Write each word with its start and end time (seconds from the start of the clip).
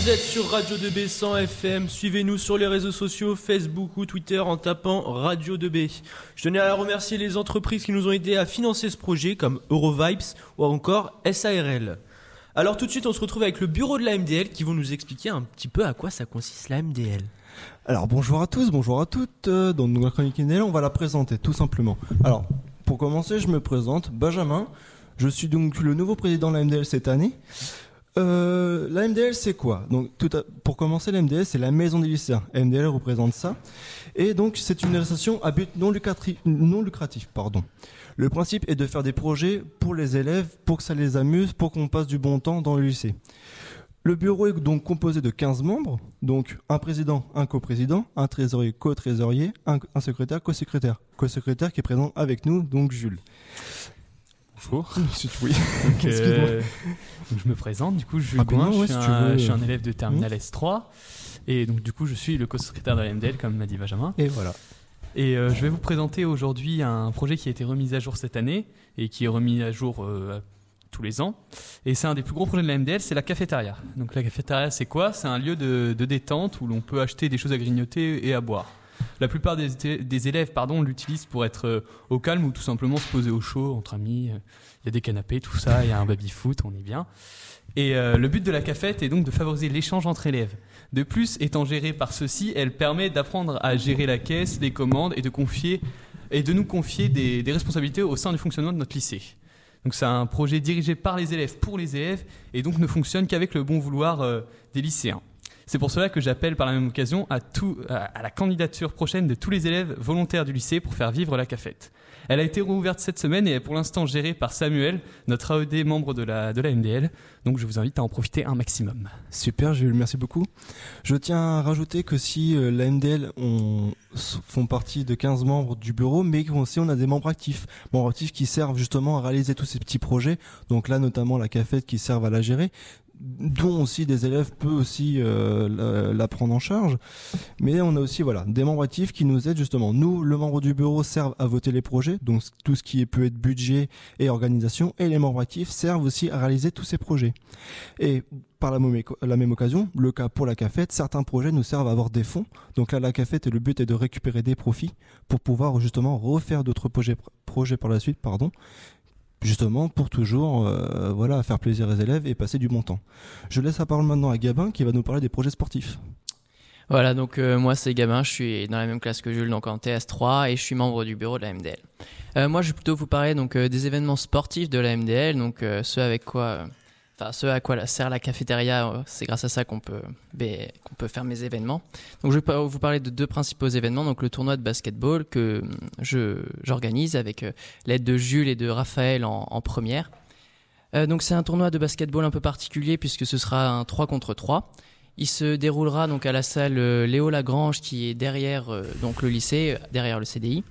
Vous 0.00 0.08
êtes 0.08 0.20
sur 0.20 0.48
Radio 0.48 0.76
2B 0.76 1.08
100 1.08 1.38
FM. 1.38 1.88
Suivez-nous 1.88 2.38
sur 2.38 2.56
les 2.56 2.68
réseaux 2.68 2.92
sociaux, 2.92 3.34
Facebook 3.34 3.96
ou 3.96 4.06
Twitter 4.06 4.38
en 4.38 4.56
tapant 4.56 5.00
Radio 5.00 5.56
2B. 5.56 5.90
Je 6.36 6.42
tenais 6.44 6.60
à 6.60 6.72
remercier 6.74 7.18
les 7.18 7.36
entreprises 7.36 7.82
qui 7.82 7.90
nous 7.90 8.06
ont 8.06 8.12
aidés 8.12 8.36
à 8.36 8.46
financer 8.46 8.90
ce 8.90 8.96
projet, 8.96 9.34
comme 9.34 9.58
Eurovibes 9.70 10.22
ou 10.56 10.64
encore 10.66 11.20
SARL. 11.28 11.98
Alors 12.54 12.76
tout 12.76 12.86
de 12.86 12.92
suite, 12.92 13.06
on 13.06 13.12
se 13.12 13.18
retrouve 13.18 13.42
avec 13.42 13.60
le 13.60 13.66
bureau 13.66 13.98
de 13.98 14.04
la 14.04 14.16
MDL 14.16 14.50
qui 14.50 14.62
vont 14.62 14.72
nous 14.72 14.92
expliquer 14.92 15.30
un 15.30 15.42
petit 15.42 15.66
peu 15.66 15.84
à 15.84 15.94
quoi 15.94 16.10
ça 16.10 16.26
consiste 16.26 16.68
la 16.68 16.80
MDL. 16.80 17.22
Alors 17.84 18.06
bonjour 18.06 18.40
à 18.40 18.46
tous, 18.46 18.70
bonjour 18.70 19.00
à 19.00 19.06
toutes. 19.06 19.48
Euh, 19.48 19.72
Dans 19.72 19.88
notre 19.88 20.10
chronique 20.10 20.38
MDL, 20.38 20.62
on 20.62 20.70
va 20.70 20.80
la 20.80 20.90
présenter 20.90 21.38
tout 21.38 21.52
simplement. 21.52 21.98
Alors 22.22 22.44
pour 22.84 22.98
commencer, 22.98 23.40
je 23.40 23.48
me 23.48 23.58
présente, 23.58 24.12
Benjamin. 24.12 24.68
Je 25.16 25.26
suis 25.26 25.48
donc 25.48 25.80
le 25.80 25.94
nouveau 25.94 26.14
président 26.14 26.52
de 26.52 26.58
la 26.58 26.64
MDL 26.64 26.84
cette 26.86 27.08
année. 27.08 27.32
Euh, 28.18 28.88
la 28.90 29.06
MDL, 29.06 29.34
c'est 29.34 29.54
quoi? 29.54 29.86
Donc, 29.90 30.10
pour 30.64 30.76
commencer, 30.76 31.12
la 31.12 31.22
MDL, 31.22 31.46
c'est 31.46 31.58
la 31.58 31.70
maison 31.70 32.00
des 32.00 32.08
lycéens. 32.08 32.42
MDL 32.52 32.86
représente 32.86 33.32
ça. 33.32 33.56
Et 34.16 34.34
donc, 34.34 34.56
c'est 34.56 34.82
une 34.82 34.96
association 34.96 35.42
à 35.44 35.52
but 35.52 35.68
non 35.76 35.90
lucratif. 35.90 36.38
Non 36.44 36.82
lucratif 36.82 37.28
pardon. 37.32 37.62
Le 38.16 38.28
principe 38.28 38.68
est 38.68 38.74
de 38.74 38.86
faire 38.86 39.04
des 39.04 39.12
projets 39.12 39.62
pour 39.78 39.94
les 39.94 40.16
élèves, 40.16 40.48
pour 40.64 40.78
que 40.78 40.82
ça 40.82 40.94
les 40.94 41.16
amuse, 41.16 41.52
pour 41.52 41.70
qu'on 41.70 41.86
passe 41.86 42.08
du 42.08 42.18
bon 42.18 42.40
temps 42.40 42.60
dans 42.60 42.74
le 42.76 42.82
lycée. 42.82 43.14
Le 44.02 44.16
bureau 44.16 44.46
est 44.48 44.52
donc 44.52 44.82
composé 44.82 45.20
de 45.20 45.30
15 45.30 45.62
membres, 45.62 46.00
donc 46.22 46.58
un 46.68 46.78
président, 46.78 47.26
un 47.34 47.46
coprésident, 47.46 48.06
un 48.16 48.26
trésorier, 48.26 48.72
co-trésorier, 48.72 49.52
un, 49.66 49.78
un 49.94 50.00
secrétaire, 50.00 50.42
co-secrétaire. 50.42 51.00
Co-secrétaire 51.16 51.72
qui 51.72 51.80
est 51.80 51.82
présent 51.82 52.12
avec 52.16 52.46
nous, 52.46 52.62
donc 52.62 52.90
Jules. 52.90 53.18
Bonjour. 54.58 54.94
Oui. 55.42 55.52
Donc, 55.84 56.04
euh, 56.04 56.60
donc, 57.30 57.40
je 57.44 57.48
me 57.48 57.54
présente, 57.54 57.96
du 57.96 58.04
coup, 58.04 58.18
Gouin, 58.44 58.72
je, 58.72 58.78
ouais, 58.78 58.86
suis 58.86 58.94
si 58.94 59.00
un, 59.00 59.32
je 59.32 59.38
suis 59.38 59.50
un 59.50 59.62
élève 59.62 59.82
de 59.82 59.92
Terminal 59.92 60.32
S3. 60.32 60.82
Et 61.46 61.66
donc, 61.66 61.80
du 61.80 61.92
coup, 61.92 62.06
je 62.06 62.14
suis 62.14 62.36
le 62.38 62.46
co-secrétaire 62.46 62.96
de 62.96 63.02
la 63.02 63.12
MDL, 63.14 63.36
comme 63.36 63.56
m'a 63.56 63.66
dit 63.66 63.76
Benjamin. 63.76 64.14
Et 64.18 64.26
voilà. 64.28 64.54
Et 65.16 65.36
euh, 65.36 65.50
je 65.50 65.62
vais 65.62 65.68
vous 65.68 65.78
présenter 65.78 66.24
aujourd'hui 66.24 66.82
un 66.82 67.10
projet 67.12 67.36
qui 67.36 67.48
a 67.48 67.50
été 67.50 67.64
remis 67.64 67.94
à 67.94 68.00
jour 68.00 68.16
cette 68.16 68.36
année 68.36 68.66
et 68.98 69.08
qui 69.08 69.24
est 69.24 69.28
remis 69.28 69.62
à 69.62 69.72
jour 69.72 70.04
euh, 70.04 70.40
tous 70.90 71.02
les 71.02 71.20
ans. 71.20 71.34
Et 71.86 71.94
c'est 71.94 72.06
un 72.06 72.14
des 72.14 72.22
plus 72.22 72.34
gros 72.34 72.46
projets 72.46 72.62
de 72.62 72.68
la 72.68 72.78
MDL, 72.78 73.00
c'est 73.00 73.14
la 73.14 73.22
cafétéria. 73.22 73.76
Donc, 73.96 74.14
la 74.14 74.22
cafétéria, 74.22 74.70
c'est 74.70 74.86
quoi? 74.86 75.12
C'est 75.12 75.28
un 75.28 75.38
lieu 75.38 75.56
de, 75.56 75.94
de 75.96 76.04
détente 76.04 76.60
où 76.60 76.66
l'on 76.66 76.80
peut 76.80 77.00
acheter 77.00 77.28
des 77.28 77.38
choses 77.38 77.52
à 77.52 77.58
grignoter 77.58 78.26
et 78.26 78.34
à 78.34 78.40
boire. 78.40 78.66
La 79.20 79.28
plupart 79.28 79.56
des, 79.56 80.28
élèves 80.28 80.52
pardon, 80.52 80.82
l'utilisent 80.82 81.26
pour 81.26 81.44
être 81.44 81.66
euh, 81.66 81.80
au 82.10 82.18
calme 82.18 82.44
ou 82.44 82.52
tout 82.52 82.62
simplement 82.62 82.96
se 82.96 83.08
poser 83.08 83.30
au 83.30 83.40
chaud 83.40 83.74
entre 83.74 83.94
amis. 83.94 84.30
Il 84.82 84.86
y 84.86 84.88
a 84.88 84.90
des 84.90 85.00
canapés, 85.00 85.40
tout 85.40 85.56
ça, 85.56 85.84
il 85.84 85.90
y 85.90 85.92
a 85.92 85.98
un 85.98 86.06
baby-foot, 86.06 86.60
on 86.64 86.72
est 86.74 86.82
bien. 86.82 87.06
Et 87.76 87.94
euh, 87.94 88.16
le 88.16 88.28
but 88.28 88.44
de 88.44 88.50
la 88.50 88.62
cafette 88.62 89.02
est 89.02 89.08
donc 89.08 89.24
de 89.24 89.30
favoriser 89.30 89.68
l'échange 89.68 90.06
entre 90.06 90.26
élèves. 90.26 90.54
De 90.92 91.02
plus, 91.02 91.36
étant 91.40 91.64
gérée 91.64 91.92
par 91.92 92.12
ceux-ci, 92.12 92.52
elle 92.56 92.76
permet 92.76 93.10
d'apprendre 93.10 93.58
à 93.62 93.76
gérer 93.76 94.06
la 94.06 94.18
caisse, 94.18 94.58
les 94.60 94.72
commandes 94.72 95.12
et 95.16 95.22
de, 95.22 95.28
confier, 95.28 95.80
et 96.30 96.42
de 96.42 96.52
nous 96.52 96.64
confier 96.64 97.08
des, 97.08 97.42
des 97.42 97.52
responsabilités 97.52 98.02
au 98.02 98.16
sein 98.16 98.32
du 98.32 98.38
fonctionnement 98.38 98.72
de 98.72 98.78
notre 98.78 98.94
lycée. 98.94 99.22
Donc 99.84 99.94
c'est 99.94 100.06
un 100.06 100.26
projet 100.26 100.60
dirigé 100.60 100.94
par 100.94 101.16
les 101.16 101.34
élèves 101.34 101.58
pour 101.58 101.78
les 101.78 101.96
élèves 101.96 102.24
et 102.52 102.62
donc 102.62 102.78
ne 102.78 102.86
fonctionne 102.86 103.26
qu'avec 103.26 103.54
le 103.54 103.62
bon 103.62 103.78
vouloir 103.78 104.20
euh, 104.20 104.40
des 104.74 104.82
lycéens. 104.82 105.22
C'est 105.68 105.78
pour 105.78 105.90
cela 105.90 106.08
que 106.08 106.18
j'appelle 106.18 106.56
par 106.56 106.66
la 106.66 106.72
même 106.72 106.88
occasion 106.88 107.26
à, 107.28 107.40
la 108.22 108.30
candidature 108.30 108.94
prochaine 108.94 109.26
de 109.26 109.34
tous 109.34 109.50
les 109.50 109.66
élèves 109.66 109.94
volontaires 109.98 110.46
du 110.46 110.52
lycée 110.54 110.80
pour 110.80 110.94
faire 110.94 111.10
vivre 111.10 111.36
la 111.36 111.44
cafette. 111.44 111.92
Elle 112.30 112.40
a 112.40 112.42
été 112.42 112.62
rouverte 112.62 113.00
cette 113.00 113.18
semaine 113.18 113.46
et 113.46 113.52
est 113.52 113.60
pour 113.60 113.74
l'instant 113.74 114.06
gérée 114.06 114.32
par 114.32 114.54
Samuel, 114.54 115.00
notre 115.26 115.62
AED 115.62 115.86
membre 115.86 116.14
de 116.14 116.22
la, 116.22 116.54
de 116.54 116.62
la 116.62 116.74
MDL. 116.74 117.10
Donc 117.44 117.58
je 117.58 117.66
vous 117.66 117.78
invite 117.78 117.98
à 117.98 118.02
en 118.02 118.08
profiter 118.08 118.46
un 118.46 118.54
maximum. 118.54 119.10
Super 119.30 119.74
Jules, 119.74 119.92
merci 119.92 120.16
beaucoup. 120.16 120.44
Je 121.04 121.16
tiens 121.16 121.58
à 121.58 121.62
rajouter 121.62 122.02
que 122.02 122.16
si 122.16 122.56
euh, 122.56 122.70
la 122.70 122.90
MDL 122.90 123.32
on, 123.36 123.92
font 124.14 124.66
partie 124.66 125.04
de 125.04 125.14
15 125.14 125.44
membres 125.44 125.76
du 125.76 125.92
bureau, 125.92 126.22
mais 126.22 126.48
aussi 126.48 126.80
on 126.80 126.88
a 126.88 126.96
des 126.96 127.06
membres 127.06 127.28
actifs. 127.28 127.66
Membres 127.92 128.08
actifs 128.08 128.32
qui 128.32 128.46
servent 128.46 128.78
justement 128.78 129.18
à 129.18 129.20
réaliser 129.20 129.54
tous 129.54 129.66
ces 129.66 129.78
petits 129.78 129.98
projets. 129.98 130.38
Donc 130.70 130.88
là 130.88 130.98
notamment 130.98 131.36
la 131.36 131.48
cafette 131.48 131.84
qui 131.84 131.98
servent 131.98 132.24
à 132.24 132.30
la 132.30 132.40
gérer 132.40 132.72
dont 133.20 133.82
aussi 133.82 134.06
des 134.06 134.26
élèves 134.26 134.52
peuvent 134.58 134.74
aussi 134.74 135.16
euh, 135.18 136.12
la, 136.14 136.28
prendre 136.28 136.54
en 136.54 136.58
charge. 136.58 136.96
Mais 137.60 137.80
on 137.80 137.96
a 137.96 138.00
aussi 138.00 138.22
voilà 138.22 138.44
des 138.46 138.64
membres 138.64 138.82
actifs 138.82 139.12
qui 139.12 139.24
nous 139.24 139.48
aident 139.48 139.58
justement. 139.58 139.92
Nous, 139.92 140.22
le 140.22 140.36
membre 140.36 140.60
du 140.60 140.74
bureau, 140.74 141.02
servent 141.02 141.34
à 141.38 141.46
voter 141.46 141.72
les 141.72 141.82
projets, 141.82 142.18
donc 142.22 142.42
tout 142.64 142.74
ce 142.74 142.82
qui 142.82 143.04
peut 143.06 143.24
être 143.24 143.36
budget 143.36 143.88
et 144.18 144.28
organisation, 144.28 144.94
et 144.98 145.08
les 145.08 145.18
membres 145.18 145.40
actifs 145.40 145.70
servent 145.70 146.04
aussi 146.04 146.30
à 146.30 146.38
réaliser 146.38 146.70
tous 146.70 146.84
ces 146.84 146.98
projets. 146.98 147.32
Et 147.98 148.22
par 148.58 148.72
la 148.72 149.36
même, 149.36 149.52
occasion, 149.52 149.88
le 149.96 150.10
cas 150.10 150.28
pour 150.28 150.44
la 150.44 150.56
cafette, 150.56 150.90
certains 150.90 151.22
projets 151.22 151.52
nous 151.52 151.62
servent 151.62 151.86
à 151.86 151.92
avoir 151.92 152.10
des 152.10 152.24
fonds. 152.24 152.44
Donc 152.74 152.90
là, 152.90 152.98
la 152.98 153.12
cafette, 153.12 153.46
le 153.46 153.60
but 153.60 153.78
est 153.80 153.86
de 153.86 153.94
récupérer 153.94 154.42
des 154.42 154.56
profits 154.56 154.94
pour 155.28 155.38
pouvoir 155.38 155.78
justement 155.78 156.18
refaire 156.18 156.64
d'autres 156.64 156.88
projets, 156.88 157.16
projets 157.46 157.76
par 157.76 157.88
la 157.88 158.00
suite, 158.00 158.18
pardon. 158.20 158.50
Justement, 159.42 159.88
pour 159.88 160.10
toujours, 160.10 160.66
euh, 160.66 161.12
voilà, 161.12 161.42
faire 161.42 161.58
plaisir 161.60 161.88
aux 161.88 161.94
élèves 161.94 162.26
et 162.26 162.34
passer 162.34 162.58
du 162.58 162.68
bon 162.68 162.82
temps. 162.82 162.98
Je 163.50 163.60
laisse 163.60 163.78
la 163.78 163.86
parole 163.86 164.04
maintenant 164.04 164.30
à 164.30 164.38
Gabin 164.38 164.72
qui 164.72 164.82
va 164.82 164.90
nous 164.90 165.04
parler 165.04 165.20
des 165.20 165.28
projets 165.28 165.50
sportifs. 165.50 165.98
Voilà, 166.90 167.14
donc 167.14 167.38
euh, 167.38 167.58
moi 167.58 167.74
c'est 167.74 167.94
Gabin, 167.94 168.22
je 168.22 168.30
suis 168.30 168.68
dans 168.68 168.78
la 168.78 168.86
même 168.86 168.98
classe 168.98 169.20
que 169.20 169.32
Jules, 169.32 169.50
donc 169.50 169.66
en 169.66 169.76
TS3, 169.76 170.50
et 170.50 170.56
je 170.56 170.62
suis 170.62 170.74
membre 170.74 171.04
du 171.04 171.16
bureau 171.16 171.38
de 171.38 171.42
la 171.42 171.52
MDL. 171.52 171.78
Euh, 172.36 172.48
moi 172.48 172.62
je 172.62 172.68
vais 172.68 172.72
plutôt 172.72 172.96
vous 172.96 173.06
parler 173.06 173.34
donc 173.34 173.56
des 173.56 173.86
événements 173.86 174.16
sportifs 174.16 174.70
de 174.70 174.78
la 174.78 174.96
MDL, 174.96 175.36
donc 175.36 175.62
ceux 175.82 176.00
avec 176.00 176.24
quoi, 176.24 176.66
enfin 177.18 177.32
ceux 177.32 177.50
à 177.50 177.60
quoi 177.60 177.76
la, 177.76 177.86
sert 177.86 178.10
la 178.10 178.20
cafétéria, 178.20 178.88
euh, 178.88 179.02
c'est 179.06 179.26
grâce 179.26 179.44
à 179.44 179.48
ça 179.48 179.64
qu'on 179.64 179.80
peut, 179.80 180.02
ben, 180.34 180.68
qu'on 180.84 180.94
peut 180.94 181.08
faire 181.08 181.24
mes 181.24 181.42
événements. 181.42 181.82
Donc 182.22 182.32
je 182.32 182.38
vais 182.38 182.66
vous 182.66 182.78
parler 182.78 183.00
de 183.00 183.10
deux 183.10 183.26
principaux 183.26 183.68
événements, 183.68 184.04
donc 184.04 184.22
le 184.22 184.30
tournoi 184.30 184.56
de 184.56 184.62
basketball 184.62 185.24
que 185.24 185.62
je 186.00 186.42
j'organise 186.62 187.16
avec 187.16 187.42
euh, 187.42 187.52
l'aide 187.86 188.04
de 188.04 188.16
Jules 188.16 188.48
et 188.48 188.56
de 188.56 188.68
Raphaël 188.68 189.24
en, 189.24 189.60
première. 189.60 190.10
Euh, 190.94 191.06
donc 191.06 191.22
c'est 191.22 191.34
un 191.34 191.42
tournoi 191.42 191.70
de 191.70 191.78
basketball 191.78 192.24
un 192.24 192.30
peu 192.30 192.40
particulier 192.40 192.96
puisque 192.96 193.26
ce 193.26 193.36
sera 193.36 193.68
un 193.68 193.84
3 193.84 194.06
contre 194.06 194.34
3. 194.34 194.72
Il 195.16 195.26
se 195.26 195.56
déroulera 195.56 196.06
donc 196.06 196.26
à 196.26 196.32
la 196.32 196.42
salle 196.42 196.74
Léo 197.04 197.28
Lagrange 197.28 197.80
qui 197.80 198.06
est 198.06 198.14
derrière 198.14 198.66
donc 199.02 199.20
le 199.20 199.28
lycée, 199.28 199.76
derrière 199.90 200.20
le 200.20 200.24
CDI. 200.24 200.62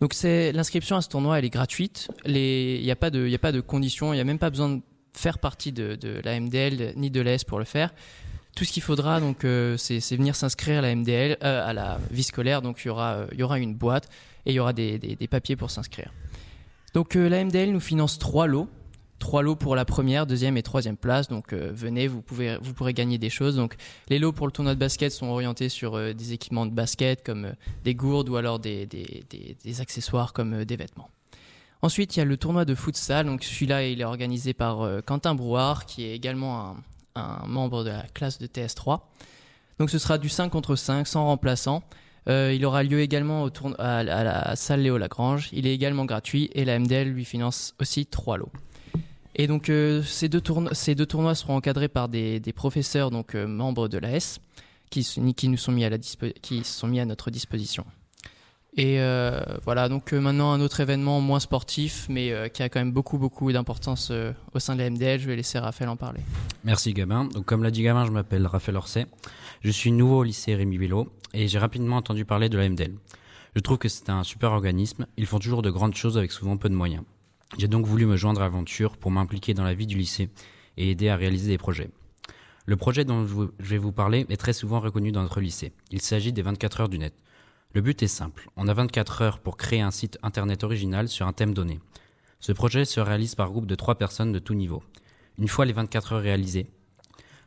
Donc 0.00 0.14
c'est 0.14 0.52
l'inscription 0.52 0.96
à 0.96 1.02
ce 1.02 1.10
tournoi, 1.10 1.38
elle 1.38 1.44
est 1.44 1.50
gratuite. 1.50 2.08
Il 2.24 2.32
n'y 2.32 2.90
a 2.90 2.96
pas 2.96 3.10
de, 3.10 3.28
de 3.28 3.60
conditions, 3.60 4.14
il 4.14 4.16
n'y 4.16 4.22
a 4.22 4.24
même 4.24 4.38
pas 4.38 4.48
besoin 4.48 4.80
faire 5.14 5.38
partie 5.38 5.72
de, 5.72 5.94
de 5.94 6.20
la 6.24 6.38
MDL 6.38 6.92
ni 6.96 7.10
de 7.10 7.20
l'ES 7.20 7.44
pour 7.46 7.58
le 7.58 7.64
faire. 7.64 7.90
Tout 8.54 8.64
ce 8.64 8.72
qu'il 8.72 8.82
faudra 8.82 9.18
donc 9.18 9.44
euh, 9.44 9.76
c'est 9.76 9.98
venir 10.16 10.36
s'inscrire 10.36 10.78
à 10.78 10.82
la 10.82 10.94
MDL, 10.94 11.38
euh, 11.42 11.68
à 11.68 11.72
la 11.72 11.98
vie 12.10 12.22
scolaire. 12.22 12.62
Donc 12.62 12.84
il 12.84 12.88
y 12.88 12.90
aura, 12.90 13.14
euh, 13.14 13.26
il 13.32 13.40
y 13.40 13.42
aura 13.42 13.58
une 13.58 13.74
boîte 13.74 14.08
et 14.46 14.52
il 14.52 14.54
y 14.54 14.60
aura 14.60 14.72
des, 14.72 14.98
des, 14.98 15.26
papiers 15.26 15.56
pour 15.56 15.70
s'inscrire. 15.70 16.12
Donc 16.92 17.14
la 17.14 17.42
MDL 17.44 17.72
nous 17.72 17.80
finance 17.80 18.18
trois 18.18 18.46
lots 18.46 18.68
trois 19.18 19.42
lots 19.42 19.56
pour 19.56 19.74
la 19.74 19.86
première, 19.86 20.26
deuxième 20.26 20.58
et 20.58 20.62
troisième 20.62 20.98
place. 20.98 21.28
Donc 21.28 21.54
venez, 21.54 22.08
vous 22.08 22.20
pouvez, 22.20 22.58
vous 22.60 22.74
pourrez 22.74 22.92
gagner 22.92 23.16
des 23.16 23.30
choses. 23.30 23.56
Donc 23.56 23.74
les 24.10 24.18
lots 24.18 24.32
pour 24.32 24.46
le 24.46 24.52
tournoi 24.52 24.74
de 24.74 24.78
basket 24.78 25.12
sont 25.12 25.28
orientés 25.28 25.70
sur 25.70 26.14
des 26.14 26.32
équipements 26.34 26.66
de 26.66 26.72
basket 26.72 27.24
comme 27.24 27.54
des 27.84 27.94
gourdes 27.94 28.28
ou 28.28 28.36
alors 28.36 28.58
des, 28.58 28.84
des, 28.84 29.80
accessoires 29.80 30.34
comme 30.34 30.64
des 30.64 30.76
vêtements. 30.76 31.08
Ensuite, 31.84 32.16
il 32.16 32.20
y 32.20 32.22
a 32.22 32.24
le 32.24 32.38
tournoi 32.38 32.64
de 32.64 32.74
futsal. 32.74 33.26
Donc 33.26 33.44
celui-là, 33.44 33.86
il 33.86 34.00
est 34.00 34.04
organisé 34.04 34.54
par 34.54 34.80
euh, 34.80 35.02
Quentin 35.02 35.34
Brouard, 35.34 35.84
qui 35.84 36.04
est 36.04 36.14
également 36.14 36.76
un, 37.14 37.46
membre 37.46 37.84
de 37.84 37.90
la 37.90 38.06
classe 38.14 38.38
de 38.38 38.46
TS3. 38.46 39.00
Donc 39.78 39.90
ce 39.90 39.98
sera 39.98 40.16
du 40.16 40.30
5 40.30 40.48
contre 40.48 40.76
5, 40.76 41.06
sans 41.06 41.26
remplaçant. 41.26 41.82
Euh, 42.26 42.54
il 42.54 42.64
aura 42.64 42.84
lieu 42.84 43.00
également 43.00 43.42
au 43.42 43.50
tourno- 43.50 43.76
à, 43.78 44.02
la 44.02 44.56
salle 44.56 44.80
Léo 44.80 44.96
Lagrange. 44.96 45.50
Il 45.52 45.66
est 45.66 45.74
également 45.74 46.06
gratuit 46.06 46.48
et 46.54 46.64
la 46.64 46.78
MDL 46.78 47.10
lui 47.10 47.26
finance 47.26 47.74
aussi 47.78 48.06
trois 48.06 48.38
lots. 48.38 48.52
Et 49.34 49.46
donc 49.46 49.68
euh, 49.68 50.02
ces, 50.04 50.30
deux 50.30 50.40
tournois, 50.40 51.34
seront 51.34 51.56
encadrés 51.56 51.88
par 51.88 52.08
des, 52.08 52.40
professeurs 52.56 53.10
donc 53.10 53.34
membres 53.34 53.88
de 53.88 53.98
l'AS 53.98 54.40
qui, 54.88 55.06
qui 55.36 55.48
nous 55.48 55.58
la 55.76 55.98
qui 55.98 56.64
sont 56.64 56.86
mis 56.86 57.00
à 57.00 57.04
notre 57.04 57.30
disposition. 57.30 57.84
Et 58.76 58.98
euh, 58.98 59.40
voilà 59.62 59.88
donc 59.88 60.12
euh, 60.12 60.20
maintenant 60.20 60.50
un 60.50 60.60
autre 60.60 60.80
événement 60.80 61.20
moins 61.20 61.38
sportif 61.38 62.06
mais 62.10 62.32
euh, 62.32 62.48
qui 62.48 62.60
a 62.60 62.68
quand 62.68 62.80
même 62.80 62.90
beaucoup 62.90 63.18
beaucoup 63.18 63.52
d'importance 63.52 64.10
au 64.52 64.58
sein 64.58 64.74
de 64.74 64.80
la 64.80 64.90
MDL. 64.90 65.20
Je 65.20 65.26
vais 65.26 65.36
laisser 65.36 65.58
Raphaël 65.58 65.88
en 65.88 65.96
parler. 65.96 66.20
Merci 66.64 66.92
Gabin. 66.92 67.26
Donc 67.26 67.44
comme 67.44 67.62
l'a 67.62 67.70
dit 67.70 67.82
Gabin, 67.82 68.04
je 68.04 68.10
m'appelle 68.10 68.46
Raphaël 68.46 68.76
Orsay. 68.76 69.06
Je 69.62 69.70
suis 69.70 69.92
nouveau 69.92 70.18
au 70.18 70.22
lycée 70.24 70.54
Rémi 70.56 70.78
Bello 70.78 71.12
et 71.32 71.46
j'ai 71.46 71.58
rapidement 71.58 71.96
entendu 71.96 72.24
parler 72.24 72.48
de 72.48 72.58
la 72.58 72.68
MDL. 72.68 72.94
Je 73.54 73.60
trouve 73.60 73.78
que 73.78 73.88
c'est 73.88 74.10
un 74.10 74.24
super 74.24 74.50
organisme. 74.50 75.06
Ils 75.16 75.26
font 75.26 75.38
toujours 75.38 75.62
de 75.62 75.70
grandes 75.70 75.94
choses 75.94 76.18
avec 76.18 76.32
souvent 76.32 76.56
peu 76.56 76.68
de 76.68 76.74
moyens. 76.74 77.04
J'ai 77.56 77.68
donc 77.68 77.86
voulu 77.86 78.06
me 78.06 78.16
joindre 78.16 78.40
à 78.40 78.44
l'aventure 78.44 78.96
pour 78.96 79.12
m'impliquer 79.12 79.54
dans 79.54 79.62
la 79.62 79.74
vie 79.74 79.86
du 79.86 79.96
lycée 79.96 80.30
et 80.76 80.90
aider 80.90 81.08
à 81.08 81.14
réaliser 81.14 81.48
des 81.48 81.58
projets. 81.58 81.90
Le 82.66 82.76
projet 82.76 83.04
dont 83.04 83.24
je 83.26 83.70
vais 83.70 83.78
vous 83.78 83.92
parler 83.92 84.26
est 84.28 84.36
très 84.36 84.52
souvent 84.52 84.80
reconnu 84.80 85.12
dans 85.12 85.22
notre 85.22 85.40
lycée. 85.40 85.72
Il 85.92 86.00
s'agit 86.00 86.32
des 86.32 86.42
24 86.42 86.80
heures 86.80 86.88
du 86.88 86.98
net. 86.98 87.14
Le 87.74 87.80
but 87.80 88.02
est 88.02 88.08
simple. 88.08 88.48
On 88.56 88.68
a 88.68 88.74
24 88.74 89.22
heures 89.22 89.38
pour 89.40 89.56
créer 89.56 89.80
un 89.80 89.90
site 89.90 90.18
internet 90.22 90.62
original 90.64 91.08
sur 91.08 91.26
un 91.26 91.32
thème 91.32 91.54
donné. 91.54 91.80
Ce 92.40 92.52
projet 92.52 92.84
se 92.84 93.00
réalise 93.00 93.34
par 93.34 93.50
groupe 93.50 93.66
de 93.66 93.74
trois 93.74 93.96
personnes 93.96 94.32
de 94.32 94.38
tout 94.38 94.54
niveau. 94.54 94.82
Une 95.38 95.48
fois 95.48 95.64
les 95.64 95.72
24 95.72 96.12
heures 96.14 96.22
réalisées, 96.22 96.66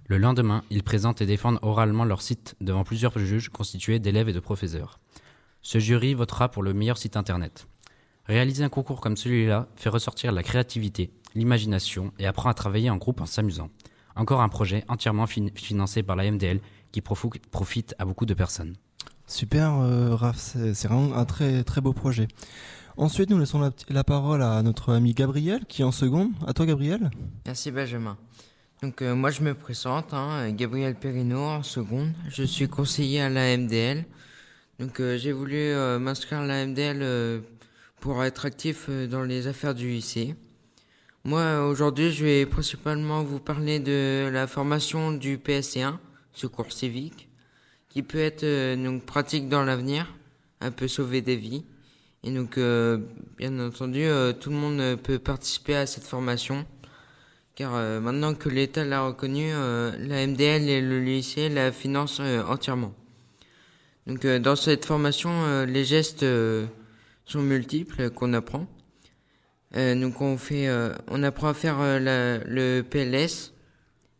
Le 0.09 0.17
lendemain, 0.17 0.63
ils 0.69 0.83
présentent 0.83 1.21
et 1.21 1.25
défendent 1.25 1.59
oralement 1.61 2.05
leur 2.05 2.21
site 2.21 2.55
devant 2.61 2.85
plusieurs 2.85 3.17
juges 3.19 3.49
constitués 3.49 3.99
d'élèves 3.99 4.29
et 4.29 4.33
de 4.33 4.39
professeurs. 4.39 4.99
Ce 5.61 5.79
jury 5.79 6.13
votera 6.13 6.49
pour 6.49 6.63
le 6.63 6.73
meilleur 6.73 6.97
site 6.97 7.17
internet. 7.17 7.67
Réaliser 8.25 8.63
un 8.63 8.69
concours 8.69 9.01
comme 9.01 9.17
celui-là 9.17 9.67
fait 9.75 9.89
ressortir 9.89 10.31
la 10.31 10.43
créativité, 10.43 11.11
l'imagination 11.35 12.13
et 12.19 12.25
apprend 12.25 12.49
à 12.49 12.53
travailler 12.53 12.89
en 12.89 12.95
groupe 12.95 13.19
en 13.19 13.25
s'amusant. 13.25 13.69
Encore 14.15 14.41
un 14.41 14.47
projet 14.49 14.85
entièrement 14.87 15.27
fin- 15.27 15.47
financé 15.55 16.03
par 16.03 16.15
la 16.15 16.23
MDL 16.31 16.61
qui 16.93 17.01
profite 17.01 17.93
à 17.99 18.05
beaucoup 18.05 18.25
de 18.25 18.33
personnes. 18.33 18.75
Super, 19.27 19.73
euh, 19.75 20.15
Raph, 20.15 20.37
c'est 20.37 20.87
vraiment 20.87 21.15
un 21.15 21.25
très 21.25 21.63
très 21.63 21.81
beau 21.81 21.93
projet. 21.93 22.27
Ensuite, 22.97 23.29
nous 23.29 23.37
laissons 23.37 23.71
la, 23.89 24.03
parole 24.03 24.41
à 24.41 24.63
notre 24.63 24.93
ami 24.93 25.13
Gabriel, 25.13 25.65
qui 25.67 25.83
est 25.83 25.85
en 25.85 25.91
seconde. 25.91 26.31
À 26.47 26.53
toi, 26.53 26.65
Gabriel. 26.65 27.11
Merci 27.45 27.69
Benjamin. 27.69 28.17
Donc 28.81 29.01
euh, 29.01 29.15
moi 29.15 29.31
je 29.31 29.41
me 29.41 29.55
présente, 29.55 30.13
hein, 30.13 30.51
Gabriel 30.51 30.93
Perrino 30.95 31.39
en 31.39 31.63
seconde. 31.63 32.11
Je 32.29 32.43
suis 32.43 32.67
conseiller 32.67 33.21
à 33.21 33.29
la 33.29 33.57
MDL. 33.57 34.05
Donc 34.79 34.99
euh, 34.99 35.17
j'ai 35.17 35.31
voulu 35.31 35.55
euh, 35.55 35.97
m'inscrire 35.97 36.39
à 36.39 36.45
la 36.45 36.65
MDL 36.65 36.99
euh, 37.01 37.39
pour 37.99 38.23
être 38.23 38.45
actif 38.45 38.85
euh, 38.89 39.07
dans 39.07 39.23
les 39.23 39.47
affaires 39.47 39.73
du 39.73 39.89
lycée. 39.89 40.35
Moi 41.23 41.65
aujourd'hui 41.65 42.11
je 42.11 42.23
vais 42.23 42.45
principalement 42.45 43.23
vous 43.23 43.39
parler 43.39 43.79
de 43.79 44.29
la 44.31 44.45
formation 44.45 45.11
du 45.11 45.39
PSC1, 45.39 45.95
secours 46.31 46.71
civique, 46.71 47.26
qui 47.97 48.03
peut 48.03 48.19
être 48.19 48.43
euh, 48.43 48.75
donc 48.75 49.07
pratique 49.07 49.49
dans 49.49 49.63
l'avenir, 49.63 50.05
un 50.61 50.69
peu 50.69 50.87
sauver 50.87 51.21
des 51.21 51.35
vies. 51.35 51.65
Et 52.23 52.29
donc 52.29 52.59
euh, 52.59 52.99
bien 53.39 53.57
entendu 53.59 54.03
euh, 54.03 54.33
tout 54.33 54.51
le 54.51 54.55
monde 54.55 54.99
peut 55.01 55.17
participer 55.17 55.75
à 55.75 55.87
cette 55.87 56.03
formation 56.03 56.63
car 57.55 57.71
maintenant 57.99 58.35
que 58.35 58.49
l'État 58.49 58.85
l'a 58.85 59.01
reconnu, 59.01 59.49
euh, 59.51 59.91
la 59.97 60.27
MDL 60.27 60.69
et 60.69 60.79
le 60.79 60.99
lycée 61.01 61.49
la 61.49 61.71
financent 61.71 62.19
entièrement. 62.47 62.93
Donc 64.05 64.23
dans 64.27 64.55
cette 64.55 64.85
formation, 64.85 65.65
les 65.65 65.83
gestes 65.83 66.23
sont 67.25 67.41
multiples 67.41 68.11
qu'on 68.11 68.33
apprend. 68.33 68.67
Donc 69.73 70.21
on 70.21 70.37
fait, 70.37 70.69
on 71.09 71.23
apprend 71.23 71.47
à 71.49 71.53
faire 71.55 71.79
la- 71.99 72.37
le 72.37 72.83
PLS, 72.83 73.53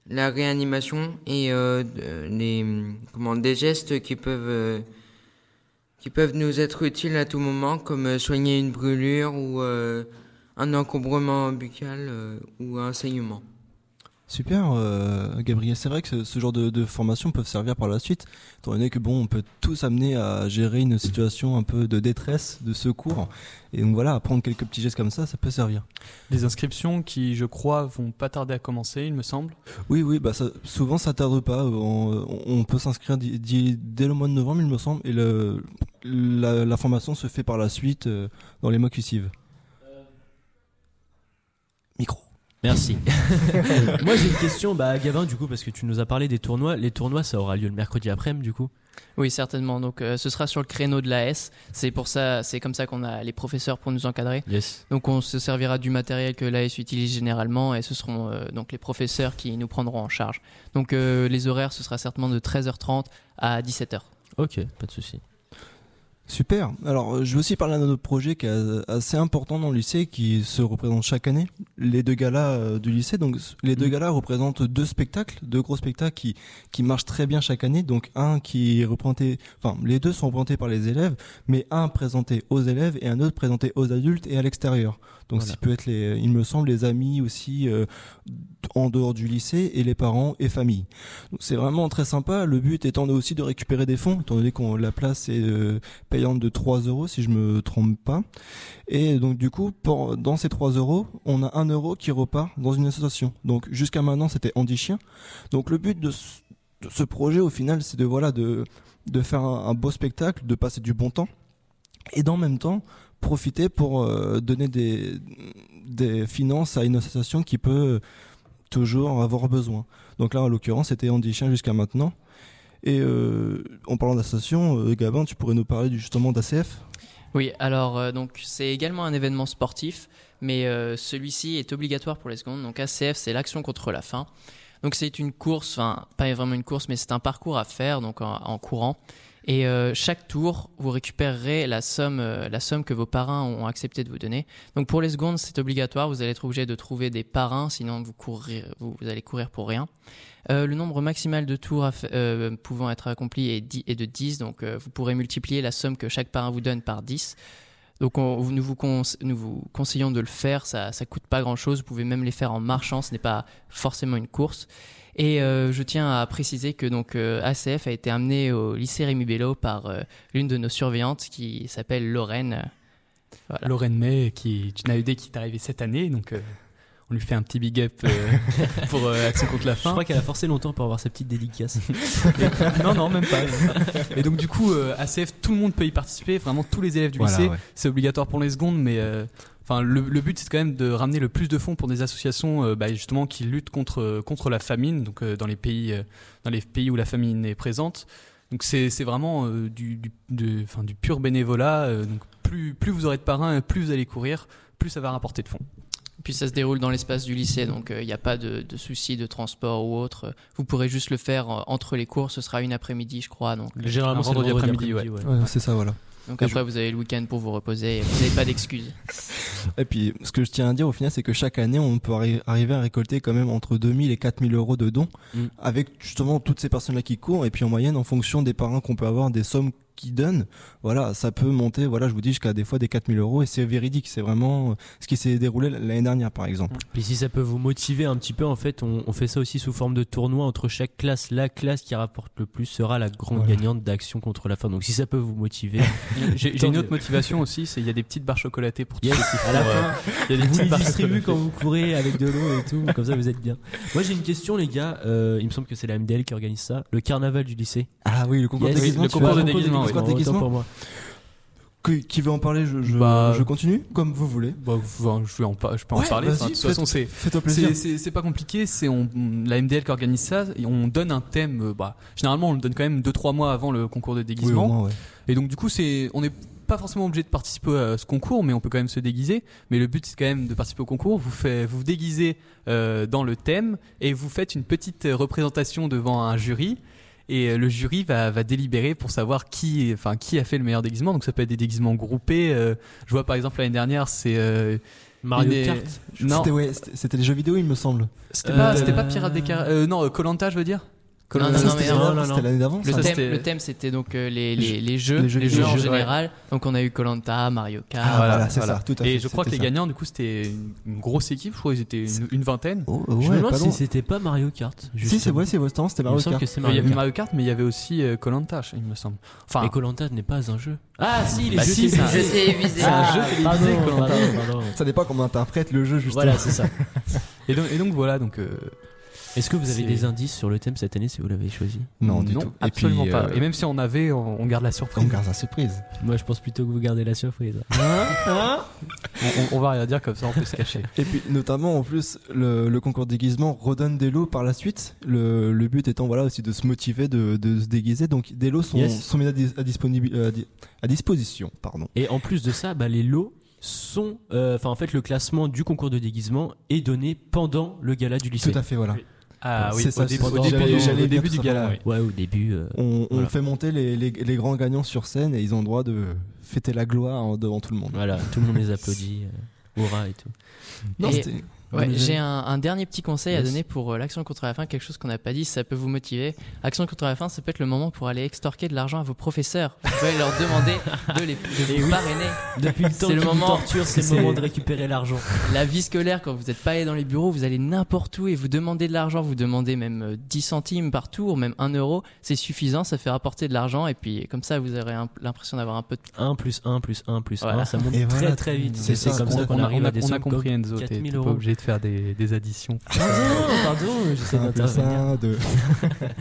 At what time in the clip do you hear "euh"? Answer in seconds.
1.52-1.84, 4.48-4.80, 8.06-8.20, 9.62-10.04, 12.10-12.40, 14.74-15.42, 38.08-38.28, 50.02-50.18, 58.34-58.50, 60.92-61.30, 67.16-67.24, 68.50-68.82, 72.52-72.80, 87.70-87.86, 95.42-95.80, 114.04-114.42, 123.00-123.64, 124.80-124.96, 127.98-128.12, 139.66-139.94, 142.20-142.50, 150.52-150.68, 152.12-152.58, 154.64-154.78, 165.42-165.72, 167.16-167.42, 169.88-170.02, 178.04-178.10, 179.06-179.30, 184.74-184.94, 189.00-189.26, 192.66-192.76, 195.24-195.36, 195.94-196.04, 199.46-199.70, 201.84-202.04, 211.50-211.62, 234.72-234.76, 249.62-249.94, 255.06-255.38, 271.62-271.74, 282.68-283.06, 285.06-285.16, 287.50-287.58, 292.54-292.76, 294.38-294.78, 298.74-298.76, 299.72-299.88, 304.16-304.30, 328.40-328.48, 333.26-333.34, 350.14-350.32, 354.32-354.56, 362.54-362.68, 369.78-369.82, 373.94-373.98, 390.04-390.16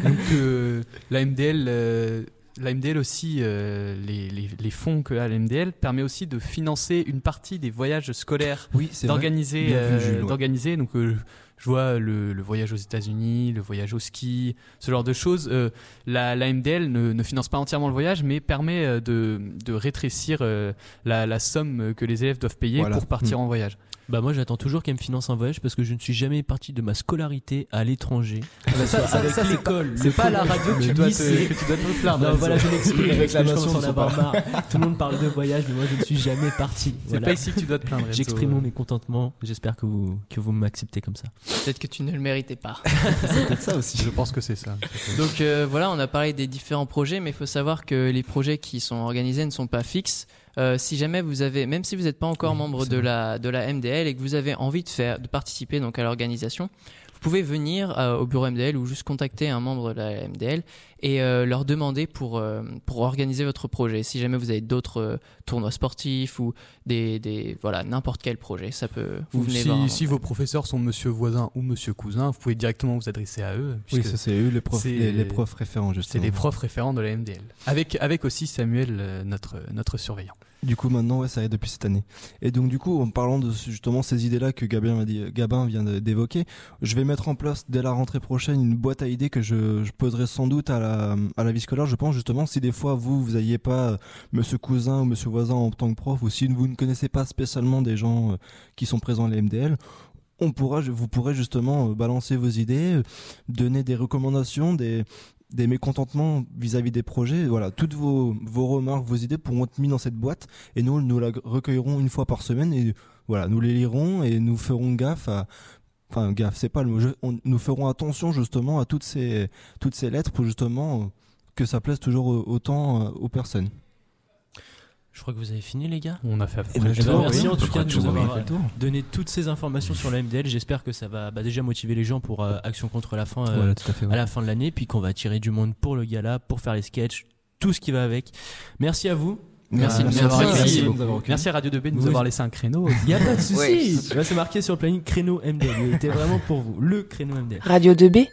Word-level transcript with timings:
Donc 0.05 0.19
euh, 0.33 0.83
la 1.11 1.25
MDL, 1.25 1.67
euh, 1.69 2.23
la 2.61 2.73
MDL 2.75 2.99
aussi, 2.99 3.39
euh, 3.41 3.95
les, 4.07 4.29
les, 4.31 4.49
les 4.59 4.71
fonds 4.71 5.03
que 5.03 5.15
a 5.15 5.29
la 5.29 5.39
MDL 5.39 5.73
permet 5.73 6.03
aussi 6.03 6.27
de 6.27 6.39
financer 6.39 7.05
une 7.07 7.21
partie 7.21 7.59
des 7.59 7.71
voyages 7.71 8.11
scolaires 8.13 8.69
Oui, 8.75 8.89
c'est 8.93 9.07
vrai. 9.07 9.15
d'organiser, 9.15 9.69
euh, 9.73 10.21
ouais. 10.23 10.27
d'organiser. 10.27 10.77
Donc 10.77 10.91
euh, 10.97 11.15
je 11.59 11.65
vois 11.71 11.99
le, 11.99 12.33
le 12.35 12.43
voyage 12.43 12.73
aux 12.73 12.77
États-Unis, 12.77 13.53
le 13.53 13.61
voyage 13.63 13.95
au 13.95 13.99
ski, 13.99 14.57
ce 14.79 14.91
genre 14.91 15.05
de 15.05 15.13
choses. 15.13 15.49
Euh, 15.53 15.71
la, 16.07 16.35
la 16.37 16.53
MDL 16.53 16.91
ne, 16.91 17.13
ne 17.13 17.23
finance 17.23 17.49
pas 17.49 17.59
entièrement 17.59 17.89
le 17.89 17.95
voyage, 17.95 18.23
mais 18.23 18.41
permet 18.41 19.01
de, 19.01 19.41
de 19.65 19.73
rétrécir 19.73 20.39
euh, 20.41 20.73
la, 21.05 21.27
la 21.27 21.39
somme 21.39 21.95
que 21.95 22.05
les 22.05 22.25
élèves 22.25 22.39
doivent 22.39 22.57
payer 22.59 22.81
Voilà. 22.81 22.97
pour 22.97 23.07
partir 23.07 23.39
Mm. 23.39 23.41
en 23.43 23.47
voyage. 23.47 23.79
Bah 24.09 24.21
moi 24.21 24.33
j'attends 24.33 24.57
toujours 24.57 24.83
qu'elle 24.85 24.95
me 24.95 25.01
finance 25.01 25.31
un 25.31 25.35
voyage 25.35 25.61
parce 25.61 25.75
que 25.75 25.83
je 25.83 25.93
ne 25.93 25.99
suis 25.99 26.15
jamais 26.15 26.45
parti 26.45 26.73
de 26.73 26.81
ma 26.81 26.95
scolarité 26.95 27.67
à 27.73 27.83
l'étranger. 27.83 28.41
Que 28.67 28.73
ce 28.73 28.87
ça- 28.87 29.07
ça- 29.09 29.19
avec 29.19 29.33
ça, 29.33 29.43
c'est 29.45 29.51
l'école, 29.51 29.95
C'est 29.97 30.15
pas 30.15 30.25
à 30.27 30.31
la 30.31 30.45
radio 30.45 30.75
que 30.77 30.83
tu, 30.85 30.95
dois 30.95 31.07
te, 31.09 31.13
que 31.49 31.55
tu 31.55 31.65
dois 31.67 31.77
te 31.77 32.01
plaindre. 32.01 32.29
Non, 32.29 32.35
voilà, 32.37 32.57
je 32.57 32.69
l'explique. 32.69 32.97
Les 32.99 33.07
parce 33.09 33.19
que 33.19 33.27
je 33.33 33.39
réclamations 33.39 33.67
commence 33.67 33.75
à 33.75 33.77
en 33.77 33.81
ne 33.81 33.83
sont 33.83 33.89
avoir 33.89 34.17
marre. 34.17 34.69
Tout 34.71 34.79
le 34.79 34.85
monde 34.85 34.97
parle 34.99 35.19
de 35.21 35.27
voyage, 35.27 35.65
mais 35.69 35.75
moi 35.75 35.85
je 35.93 35.97
ne 35.99 36.05
suis 36.05 36.17
jamais 36.19 36.51
parti. 36.57 36.95
C'est 37.05 37.11
Voilà. 37.11 37.27
pas 37.27 37.33
ici 37.33 37.51
que 37.53 37.59
tu 37.61 37.67
dois 37.67 37.79
te 37.81 37.87
plaindre. 37.87 38.07
J'exprime 38.13 38.51
mon 38.51 38.61
mécontentement. 38.61 39.33
J'espère 39.43 39.75
que 39.77 39.87
vous, 39.87 40.19
que 40.31 40.39
vous 40.39 40.53
m'acceptez 40.53 41.01
comme 41.01 41.17
ça. 41.17 41.25
peut-être 41.65 41.79
que 41.81 41.89
tu 41.89 42.03
ne 42.05 42.13
le 42.13 42.21
méritais 42.21 42.57
pas. 42.57 42.81
C'est 43.23 43.47
peut-être 43.47 43.63
ça 43.63 43.77
aussi. 43.77 43.99
Je 43.99 44.09
pense 44.11 44.31
que 44.31 44.41
c'est 44.41 44.55
ça. 44.57 44.77
Donc 45.19 45.41
euh, 45.41 45.67
voilà, 45.69 45.91
on 45.91 45.99
a 45.99 46.07
parlé 46.07 46.33
des 46.33 46.47
différents 46.47 46.87
projets, 46.87 47.19
mais 47.19 47.31
il 47.31 47.37
faut 47.37 47.47
savoir 47.47 47.85
que 47.85 48.11
les 48.11 48.23
projets 48.23 48.59
qui 48.59 48.79
sont 48.81 48.97
organisés 48.97 49.45
ne 49.45 49.51
sont 49.51 49.67
pas 49.67 49.83
fixes. 49.83 50.27
Euh, 50.59 50.79
si 50.79 50.97
jamais 50.97 51.21
vous 51.21 51.43
avez, 51.43 51.67
même 51.67 51.85
si 51.85 51.97
vous 51.97 52.05
n'êtes 52.05 52.19
pas 52.19 52.27
encore 52.27 52.53
Oui, 52.53 52.59
membre 52.59 52.85
c'est 52.85 52.91
de 52.91 52.97
la 52.99 53.39
de 53.39 53.49
la 53.51 53.73
MDL 53.73 54.07
et 54.07 54.15
que 54.15 54.21
vous 54.21 54.35
avez 54.35 54.55
envie 54.55 54.83
de 54.83 54.89
faire, 54.89 55.19
de 55.21 55.29
participer 55.29 55.81
donc 55.81 55.99
à 55.99 56.03
l'organisation, 56.03 56.71
vous 57.13 57.21
pouvez 57.21 57.43
venir 57.43 57.99
euh, 57.99 58.17
au 58.19 58.27
bureau 58.27 58.49
MDL 58.51 58.77
ou 58.77 58.87
juste 58.87 59.03
contacter 59.03 59.49
un 59.51 59.61
membre 59.61 59.93
de 59.93 59.99
la 60.01 60.29
MDL 60.29 60.63
et 61.01 61.21
euh, 61.23 61.45
leur 61.45 61.65
demander 61.67 62.07
pour 62.07 62.39
euh, 62.39 62.63
pour 62.87 63.01
organiser 63.01 63.45
votre 63.45 63.69
projet. 63.69 64.03
Si 64.03 64.19
jamais 64.19 64.39
vous 64.39 64.49
avez 64.49 64.63
d'autres 64.63 65.01
euh, 65.03 65.17
tournois 65.45 65.71
sportifs 65.71 66.39
ou 66.41 66.55
des 66.87 67.19
des 67.19 67.59
voilà 67.61 67.85
n'importe 67.85 68.23
quel 68.23 68.39
projet, 68.39 68.71
ça 68.71 68.89
peut 68.89 69.19
vous 69.33 69.41
Ou 69.41 69.43
venez 69.45 69.61
si, 69.63 69.69
voir. 69.69 69.91
si 69.91 70.07
vos 70.07 70.19
professeurs 70.19 70.67
sont 70.67 70.79
monsieur 70.79 71.11
voisin 71.11 71.51
ou 71.55 71.61
monsieur 71.61 71.93
cousin, 71.93 72.31
vous 72.31 72.39
pouvez 72.39 72.55
directement 72.55 72.97
vous 72.97 73.09
adresser 73.11 73.43
à 73.43 73.57
eux. 73.57 73.75
Oui, 73.77 73.83
puisque 74.01 74.07
ça 74.07 74.17
c'est 74.17 74.33
eux 74.39 74.49
les 74.49 74.61
profs, 74.63 74.83
c'est- 74.83 74.91
les, 74.91 75.13
les 75.13 75.25
profs 75.27 75.53
référents 75.55 75.91
c'est 75.91 75.97
justement. 75.97 76.25
les 76.25 76.31
profs 76.31 76.57
référents 76.59 76.95
de 76.95 77.03
la 77.03 77.15
MDL. 77.15 77.43
Avec, 77.67 77.97
avec 78.01 78.25
aussi 78.25 78.47
Samuel, 78.47 79.23
notre, 79.27 79.57
notre 79.73 79.99
surveillant. 79.99 80.33
Du 80.63 80.75
coup, 80.75 80.89
maintenant, 80.89 81.21
ouais, 81.21 81.29
ça 81.29 81.41
arrive 81.41 81.51
depuis 81.51 81.71
cette 81.71 81.85
année. 81.85 82.03
Et 82.41 82.51
donc, 82.51 82.69
du 82.69 82.79
coup, 82.79 83.01
en 83.01 83.11
parlant 83.11 83.39
de 83.39 83.51
justement 83.51 84.03
ces 84.03 84.27
idées-là 84.27 84.53
que 84.53 84.65
Gabin, 84.65 85.67
vient 85.67 85.85
d'évoquer, 85.85 86.45
je 86.83 86.97
vais 86.97 87.05
mettre 87.05 87.29
en 87.29 87.35
place 87.35 87.65
dès 87.69 87.83
la 87.83 87.91
rentrée 87.91 88.21
prochaine 88.21 88.61
une 88.61 88.75
boîte 88.75 89.03
à 89.03 89.09
idées 89.09 89.31
que 89.31 89.43
je, 89.43 89.89
poserai 89.93 90.27
sans 90.27 90.47
doute 90.47 90.71
à 90.71 91.15
la, 91.37 91.53
vie 91.53 91.61
scolaire. 91.61 91.87
Je 91.87 91.97
pense 91.97 92.15
justement 92.15 92.47
si 92.47 92.61
des 92.61 92.73
fois 92.73 92.95
vous, 92.95 93.23
vous 93.23 93.33
n'ayez 93.33 93.59
pas 93.59 93.91
euh, 93.91 93.97
Monsieur 94.33 94.59
cousin 94.59 95.03
ou 95.03 95.05
Monsieur 95.05 95.29
voisin 95.29 95.55
en 95.55 95.71
tant 95.71 95.91
que 95.91 95.95
prof, 95.95 96.23
ou 96.23 96.31
si 96.31 96.47
vous 96.47 96.67
ne 96.67 96.75
connaissez 96.75 97.09
pas 97.09 97.25
spécialement 97.27 97.83
des 97.83 97.97
gens 97.97 98.33
euh, 98.33 98.37
qui 98.77 98.87
sont 98.87 98.99
présents 98.99 99.27
à 99.27 99.29
la 99.29 99.41
MDL. 99.41 99.77
On 100.39 100.53
pourra, 100.53 100.81
vous 100.81 101.09
pourrez 101.09 101.35
justement 101.35 101.91
euh, 101.91 101.95
balancer 101.95 102.37
vos 102.37 102.49
idées, 102.49 103.03
donner 103.49 103.83
des 103.85 103.95
recommandations, 103.95 104.75
des, 104.75 105.05
des 105.51 105.67
mécontentements 105.67 106.45
vis-à-vis 106.59 106.91
des 106.91 107.03
projets, 107.03 107.47
voilà, 107.47 107.71
toutes 107.71 107.95
vos, 107.95 108.35
vos 108.43 108.67
remarques, 108.67 109.05
vos 109.05 109.17
idées 109.17 109.39
pourront 109.39 109.65
être 109.65 109.79
mises 109.79 109.91
dans 109.91 109.99
cette 109.99 110.17
boîte 110.17 110.49
et 110.75 110.83
nous, 110.83 111.01
nous 111.01 111.19
la 111.19 111.31
recueillerons 111.45 112.01
une 112.01 112.09
fois 112.09 112.27
par 112.27 112.43
semaine 112.43 112.73
et 112.73 112.95
voilà, 113.29 113.49
nous 113.49 113.61
les 113.61 113.73
lirons 113.73 114.23
et 114.23 114.41
nous 114.41 114.57
ferons 114.57 114.95
gaffe 114.95 115.29
enfin 116.11 116.33
gaffe, 116.33 116.57
c'est 116.57 116.69
pas 116.69 116.83
le 116.83 116.91
mot, 116.91 117.01
nous 117.45 117.59
ferons 117.59 117.89
attention 117.89 118.33
justement 118.33 118.81
à 118.81 118.85
toutes 118.85 119.03
ces, 119.03 119.49
toutes 119.81 119.95
ces 119.95 120.11
lettres 120.11 120.33
pour 120.33 120.45
justement 120.45 121.11
que 121.55 121.65
ça 121.65 121.81
plaise 121.81 121.99
toujours 121.99 122.27
autant 122.49 123.03
euh, 123.03 123.09
aux 123.11 123.29
personnes. 123.29 123.71
Je 125.17 125.23
crois 125.23 125.33
que 125.33 125.39
vous 125.39 125.51
avez 125.51 125.63
fini, 125.63 125.89
les 125.89 125.99
gars. 125.99 126.19
On 126.25 126.39
a 126.43 126.47
fait 126.47 126.61
à 126.61 126.63
peu 126.63 126.69
Eh 126.75 126.79
près 126.79 126.89
ben, 126.91 126.95
le 126.95 127.03
tour, 127.05 127.21
merci 127.23 127.41
oui. 127.41 127.49
en 127.49 127.57
tout 127.57 127.69
cas 127.69 127.85
de 127.85 127.95
nous 127.97 128.07
avoir 128.07 128.39
donné 128.79 129.03
toutes 129.03 129.31
ces 129.31 129.49
informations 129.49 129.95
sur 129.95 130.11
la 130.11 130.23
MDL. 130.23 130.47
J'espère 130.47 130.85
que 130.85 130.93
ça 130.93 131.09
va 131.09 131.31
bah, 131.31 131.43
déjà 131.43 131.63
motiver 131.63 131.95
les 131.95 132.05
gens 132.05 132.21
pour 132.21 132.45
euh, 132.45 132.59
Action 132.65 132.89
contre 132.89 133.17
la 133.17 133.25
faim 133.25 133.47
euh, 133.49 133.55
Voilà, 133.57 133.71
à 133.73 133.93
fait. 133.95 134.07
à 134.13 134.17
la 134.17 134.27
fin 134.27 134.43
de 134.43 134.47
l'année, 134.47 134.71
puis 134.71 134.87
qu'on 134.87 135.01
va 135.01 135.09
attirer 135.09 135.41
du 135.41 135.51
monde 135.51 135.73
pour 135.81 135.97
le 135.97 136.05
gala, 136.05 136.39
pour 136.39 136.61
faire 136.61 136.75
les 136.75 136.83
sketchs, 136.83 137.25
tout 137.61 137.73
ce 137.73 137.81
qui 137.81 137.93
va 137.93 138.05
avec. 138.05 138.31
Merci 138.79 139.09
à 139.09 139.15
vous. 139.15 139.41
Merci 139.71 139.99
de 140.01 140.09
nous 140.09 140.11
Merci, 140.11 140.25
avoir 140.25 140.41
merci 140.43 140.81
avoir 140.81 141.01
accueillis. 141.17 141.29
Merci 141.29 141.49
à 141.49 141.53
Radio 141.53 141.71
2B 141.71 141.83
de 141.85 141.91
nous 141.91 142.01
Vous- 142.03 142.09
avoir 142.09 142.23
laissé 142.23 142.43
un 142.43 142.51
créneau. 142.51 142.87
Il 143.03 143.07
n'y 143.07 143.15
a 143.15 143.19
pas 143.19 143.35
de 143.37 143.41
souci. 143.41 143.99
Ouais. 144.15 144.23
C'est 144.23 144.35
marqué 144.35 144.61
sur 144.61 144.75
le 144.75 144.79
planning 144.79 145.03
créneau 145.03 145.41
MDL. 145.43 145.77
Il 145.89 145.95
était 145.95 146.09
vraiment 146.09 146.39
pour 146.47 146.61
vous, 146.61 146.79
le 146.79 147.03
créneau 147.05 147.35
MDL. 147.37 147.61
Radio 147.63 147.95
2B 147.95 148.29